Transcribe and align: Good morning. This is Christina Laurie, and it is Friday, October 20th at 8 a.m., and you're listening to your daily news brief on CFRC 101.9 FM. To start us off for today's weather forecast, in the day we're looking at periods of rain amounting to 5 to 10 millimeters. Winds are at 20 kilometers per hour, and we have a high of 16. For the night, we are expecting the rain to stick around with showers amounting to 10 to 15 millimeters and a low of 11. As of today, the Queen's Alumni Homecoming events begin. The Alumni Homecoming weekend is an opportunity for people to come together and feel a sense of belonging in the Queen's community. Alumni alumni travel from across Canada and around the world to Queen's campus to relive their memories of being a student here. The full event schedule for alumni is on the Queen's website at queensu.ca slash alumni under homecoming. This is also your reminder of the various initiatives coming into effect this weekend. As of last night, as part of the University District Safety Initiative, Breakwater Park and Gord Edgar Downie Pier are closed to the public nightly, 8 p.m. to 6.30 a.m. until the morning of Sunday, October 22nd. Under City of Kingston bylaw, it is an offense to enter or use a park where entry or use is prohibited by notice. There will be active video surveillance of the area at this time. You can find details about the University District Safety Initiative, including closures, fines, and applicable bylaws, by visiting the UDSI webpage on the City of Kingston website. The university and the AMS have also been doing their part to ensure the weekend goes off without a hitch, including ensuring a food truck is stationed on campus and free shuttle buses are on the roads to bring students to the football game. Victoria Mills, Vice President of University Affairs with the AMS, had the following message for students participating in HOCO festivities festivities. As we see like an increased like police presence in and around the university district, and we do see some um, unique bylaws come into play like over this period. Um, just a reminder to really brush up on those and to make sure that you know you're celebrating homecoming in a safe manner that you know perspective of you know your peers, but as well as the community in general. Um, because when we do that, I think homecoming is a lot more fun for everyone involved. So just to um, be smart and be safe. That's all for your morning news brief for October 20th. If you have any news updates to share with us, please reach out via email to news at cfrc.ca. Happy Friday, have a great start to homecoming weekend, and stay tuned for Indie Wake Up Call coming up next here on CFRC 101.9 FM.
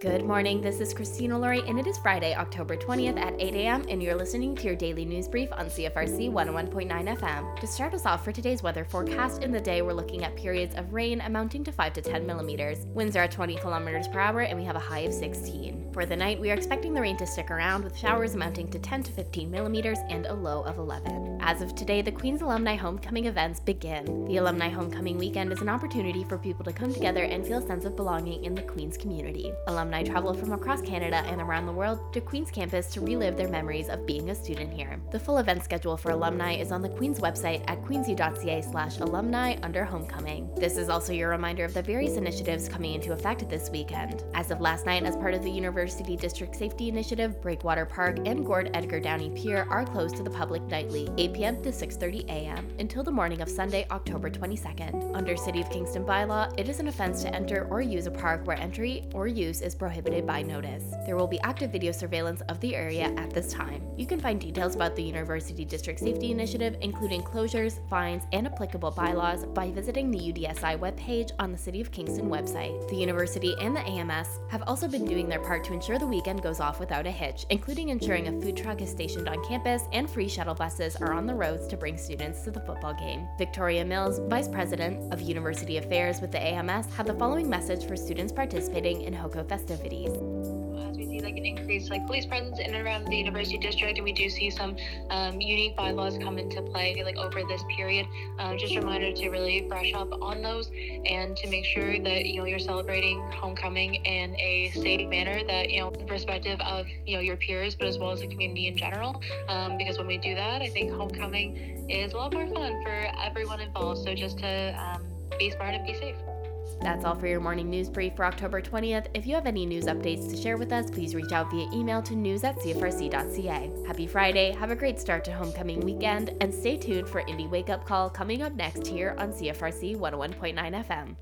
Good 0.00 0.24
morning. 0.24 0.62
This 0.62 0.80
is 0.80 0.94
Christina 0.94 1.38
Laurie, 1.38 1.60
and 1.68 1.78
it 1.78 1.86
is 1.86 1.98
Friday, 1.98 2.34
October 2.34 2.74
20th 2.74 3.18
at 3.18 3.34
8 3.38 3.54
a.m., 3.54 3.84
and 3.90 4.02
you're 4.02 4.14
listening 4.14 4.56
to 4.56 4.64
your 4.64 4.74
daily 4.74 5.04
news 5.04 5.28
brief 5.28 5.52
on 5.52 5.66
CFRC 5.66 6.32
101.9 6.32 7.18
FM. 7.18 7.60
To 7.60 7.66
start 7.66 7.92
us 7.92 8.06
off 8.06 8.24
for 8.24 8.32
today's 8.32 8.62
weather 8.62 8.82
forecast, 8.82 9.42
in 9.42 9.52
the 9.52 9.60
day 9.60 9.82
we're 9.82 9.92
looking 9.92 10.24
at 10.24 10.34
periods 10.36 10.74
of 10.74 10.94
rain 10.94 11.20
amounting 11.20 11.64
to 11.64 11.72
5 11.72 11.92
to 11.92 12.00
10 12.00 12.26
millimeters. 12.26 12.86
Winds 12.86 13.14
are 13.14 13.24
at 13.24 13.30
20 13.30 13.56
kilometers 13.56 14.08
per 14.08 14.20
hour, 14.20 14.40
and 14.40 14.58
we 14.58 14.64
have 14.64 14.74
a 14.74 14.78
high 14.78 15.00
of 15.00 15.12
16. 15.12 15.92
For 15.92 16.06
the 16.06 16.16
night, 16.16 16.40
we 16.40 16.50
are 16.50 16.54
expecting 16.54 16.94
the 16.94 17.02
rain 17.02 17.18
to 17.18 17.26
stick 17.26 17.50
around 17.50 17.84
with 17.84 17.98
showers 17.98 18.34
amounting 18.34 18.70
to 18.70 18.78
10 18.78 19.02
to 19.02 19.12
15 19.12 19.50
millimeters 19.50 19.98
and 20.08 20.24
a 20.24 20.32
low 20.32 20.62
of 20.62 20.78
11. 20.78 21.40
As 21.42 21.60
of 21.60 21.74
today, 21.74 22.00
the 22.00 22.12
Queen's 22.12 22.40
Alumni 22.40 22.76
Homecoming 22.76 23.26
events 23.26 23.60
begin. 23.60 24.24
The 24.24 24.38
Alumni 24.38 24.70
Homecoming 24.70 25.18
weekend 25.18 25.52
is 25.52 25.60
an 25.60 25.68
opportunity 25.68 26.24
for 26.24 26.38
people 26.38 26.64
to 26.64 26.72
come 26.72 26.94
together 26.94 27.24
and 27.24 27.44
feel 27.44 27.58
a 27.58 27.66
sense 27.66 27.84
of 27.84 27.96
belonging 27.96 28.44
in 28.44 28.54
the 28.54 28.62
Queen's 28.62 28.96
community. 28.96 29.52
Alumni 29.66 29.89
alumni 29.90 30.08
travel 30.08 30.32
from 30.32 30.52
across 30.52 30.80
Canada 30.80 31.16
and 31.26 31.40
around 31.40 31.66
the 31.66 31.72
world 31.72 32.12
to 32.12 32.20
Queen's 32.20 32.50
campus 32.50 32.86
to 32.92 33.00
relive 33.00 33.36
their 33.36 33.48
memories 33.48 33.88
of 33.88 34.06
being 34.06 34.30
a 34.30 34.34
student 34.34 34.72
here. 34.72 35.00
The 35.10 35.18
full 35.18 35.38
event 35.38 35.64
schedule 35.64 35.96
for 35.96 36.12
alumni 36.12 36.54
is 36.54 36.70
on 36.70 36.80
the 36.80 36.88
Queen's 36.88 37.18
website 37.18 37.64
at 37.66 37.82
queensu.ca 37.82 38.62
slash 38.62 39.00
alumni 39.00 39.56
under 39.64 39.84
homecoming. 39.84 40.48
This 40.54 40.76
is 40.76 40.88
also 40.88 41.12
your 41.12 41.30
reminder 41.30 41.64
of 41.64 41.74
the 41.74 41.82
various 41.82 42.16
initiatives 42.16 42.68
coming 42.68 42.94
into 42.94 43.12
effect 43.12 43.48
this 43.48 43.68
weekend. 43.68 44.22
As 44.32 44.52
of 44.52 44.60
last 44.60 44.86
night, 44.86 45.02
as 45.02 45.16
part 45.16 45.34
of 45.34 45.42
the 45.42 45.50
University 45.50 46.16
District 46.16 46.54
Safety 46.54 46.88
Initiative, 46.88 47.42
Breakwater 47.42 47.84
Park 47.84 48.20
and 48.26 48.46
Gord 48.46 48.70
Edgar 48.74 49.00
Downie 49.00 49.30
Pier 49.30 49.66
are 49.70 49.84
closed 49.84 50.14
to 50.16 50.22
the 50.22 50.30
public 50.30 50.62
nightly, 50.68 51.08
8 51.18 51.34
p.m. 51.34 51.62
to 51.64 51.70
6.30 51.70 52.28
a.m. 52.28 52.68
until 52.78 53.02
the 53.02 53.10
morning 53.10 53.40
of 53.40 53.48
Sunday, 53.48 53.86
October 53.90 54.30
22nd. 54.30 55.16
Under 55.16 55.36
City 55.36 55.60
of 55.60 55.70
Kingston 55.70 56.04
bylaw, 56.04 56.56
it 56.56 56.68
is 56.68 56.78
an 56.78 56.86
offense 56.86 57.22
to 57.22 57.34
enter 57.34 57.66
or 57.70 57.80
use 57.80 58.06
a 58.06 58.10
park 58.10 58.46
where 58.46 58.58
entry 58.60 59.08
or 59.14 59.26
use 59.26 59.62
is 59.62 59.74
prohibited 59.80 60.26
by 60.26 60.42
notice. 60.42 60.84
There 61.06 61.16
will 61.16 61.26
be 61.26 61.40
active 61.40 61.72
video 61.72 61.90
surveillance 61.90 62.42
of 62.50 62.60
the 62.60 62.76
area 62.76 63.14
at 63.16 63.30
this 63.30 63.50
time. 63.50 63.82
You 63.96 64.04
can 64.04 64.20
find 64.20 64.38
details 64.38 64.74
about 64.74 64.94
the 64.94 65.02
University 65.02 65.64
District 65.64 65.98
Safety 65.98 66.30
Initiative, 66.30 66.76
including 66.82 67.22
closures, 67.22 67.80
fines, 67.88 68.24
and 68.34 68.46
applicable 68.46 68.90
bylaws, 68.90 69.46
by 69.46 69.70
visiting 69.70 70.10
the 70.10 70.18
UDSI 70.18 70.78
webpage 70.78 71.30
on 71.38 71.50
the 71.50 71.56
City 71.56 71.80
of 71.80 71.90
Kingston 71.92 72.28
website. 72.28 72.86
The 72.90 72.96
university 72.96 73.56
and 73.58 73.74
the 73.74 73.80
AMS 73.80 74.28
have 74.50 74.62
also 74.66 74.86
been 74.86 75.06
doing 75.06 75.30
their 75.30 75.40
part 75.40 75.64
to 75.64 75.72
ensure 75.72 75.98
the 75.98 76.06
weekend 76.06 76.42
goes 76.42 76.60
off 76.60 76.78
without 76.78 77.06
a 77.06 77.10
hitch, 77.10 77.46
including 77.48 77.88
ensuring 77.88 78.28
a 78.28 78.38
food 78.38 78.58
truck 78.58 78.82
is 78.82 78.90
stationed 78.90 79.30
on 79.30 79.42
campus 79.46 79.84
and 79.94 80.10
free 80.10 80.28
shuttle 80.28 80.54
buses 80.54 80.94
are 80.96 81.14
on 81.14 81.24
the 81.24 81.34
roads 81.34 81.66
to 81.68 81.78
bring 81.78 81.96
students 81.96 82.42
to 82.42 82.50
the 82.50 82.60
football 82.60 82.92
game. 82.92 83.26
Victoria 83.38 83.82
Mills, 83.82 84.18
Vice 84.28 84.48
President 84.48 85.10
of 85.10 85.22
University 85.22 85.78
Affairs 85.78 86.20
with 86.20 86.32
the 86.32 86.42
AMS, 86.42 86.94
had 86.94 87.06
the 87.06 87.14
following 87.14 87.48
message 87.48 87.86
for 87.86 87.96
students 87.96 88.30
participating 88.30 89.00
in 89.02 89.14
HOCO 89.14 89.42
festivities 89.44 89.69
festivities. 89.70 90.10
As 90.90 90.96
we 90.96 91.06
see 91.06 91.20
like 91.20 91.36
an 91.36 91.46
increased 91.46 91.90
like 91.90 92.04
police 92.06 92.26
presence 92.26 92.58
in 92.58 92.74
and 92.74 92.84
around 92.84 93.06
the 93.06 93.16
university 93.16 93.56
district, 93.58 93.98
and 93.98 94.04
we 94.04 94.12
do 94.12 94.28
see 94.28 94.50
some 94.50 94.76
um, 95.10 95.40
unique 95.40 95.76
bylaws 95.76 96.18
come 96.18 96.38
into 96.38 96.60
play 96.62 97.00
like 97.04 97.16
over 97.16 97.42
this 97.48 97.62
period. 97.76 98.06
Um, 98.38 98.58
just 98.58 98.74
a 98.74 98.80
reminder 98.80 99.12
to 99.12 99.28
really 99.30 99.60
brush 99.62 99.92
up 99.94 100.10
on 100.20 100.42
those 100.42 100.70
and 101.06 101.36
to 101.36 101.48
make 101.48 101.64
sure 101.64 102.00
that 102.00 102.26
you 102.26 102.40
know 102.40 102.46
you're 102.46 102.58
celebrating 102.58 103.20
homecoming 103.32 103.94
in 103.94 104.34
a 104.40 104.72
safe 104.74 105.08
manner 105.08 105.44
that 105.46 105.70
you 105.70 105.80
know 105.80 105.90
perspective 105.90 106.60
of 106.60 106.86
you 107.06 107.16
know 107.16 107.22
your 107.22 107.36
peers, 107.36 107.76
but 107.76 107.86
as 107.86 107.98
well 107.98 108.10
as 108.10 108.20
the 108.20 108.26
community 108.26 108.66
in 108.66 108.76
general. 108.76 109.22
Um, 109.48 109.78
because 109.78 109.98
when 109.98 110.08
we 110.08 110.18
do 110.18 110.34
that, 110.34 110.62
I 110.62 110.68
think 110.68 110.90
homecoming 110.90 111.88
is 111.88 112.12
a 112.12 112.16
lot 112.16 112.32
more 112.32 112.48
fun 112.48 112.82
for 112.82 113.08
everyone 113.22 113.60
involved. 113.60 114.02
So 114.02 114.14
just 114.14 114.38
to 114.38 114.76
um, 114.78 115.02
be 115.38 115.50
smart 115.50 115.74
and 115.74 115.86
be 115.86 115.94
safe. 115.94 116.16
That's 116.80 117.04
all 117.04 117.14
for 117.14 117.26
your 117.26 117.40
morning 117.40 117.68
news 117.68 117.90
brief 117.90 118.16
for 118.16 118.24
October 118.24 118.62
20th. 118.62 119.06
If 119.12 119.26
you 119.26 119.34
have 119.34 119.46
any 119.46 119.66
news 119.66 119.84
updates 119.84 120.30
to 120.30 120.36
share 120.36 120.56
with 120.56 120.72
us, 120.72 120.90
please 120.90 121.14
reach 121.14 121.32
out 121.32 121.50
via 121.50 121.68
email 121.72 122.00
to 122.02 122.16
news 122.16 122.42
at 122.42 122.56
cfrc.ca. 122.56 123.70
Happy 123.86 124.06
Friday, 124.06 124.52
have 124.52 124.70
a 124.70 124.76
great 124.76 124.98
start 124.98 125.24
to 125.24 125.32
homecoming 125.32 125.80
weekend, 125.80 126.34
and 126.40 126.52
stay 126.52 126.78
tuned 126.78 127.08
for 127.08 127.22
Indie 127.22 127.50
Wake 127.50 127.68
Up 127.68 127.84
Call 127.84 128.08
coming 128.08 128.42
up 128.42 128.54
next 128.54 128.86
here 128.86 129.14
on 129.18 129.32
CFRC 129.32 129.96
101.9 129.96 130.86
FM. 130.86 131.16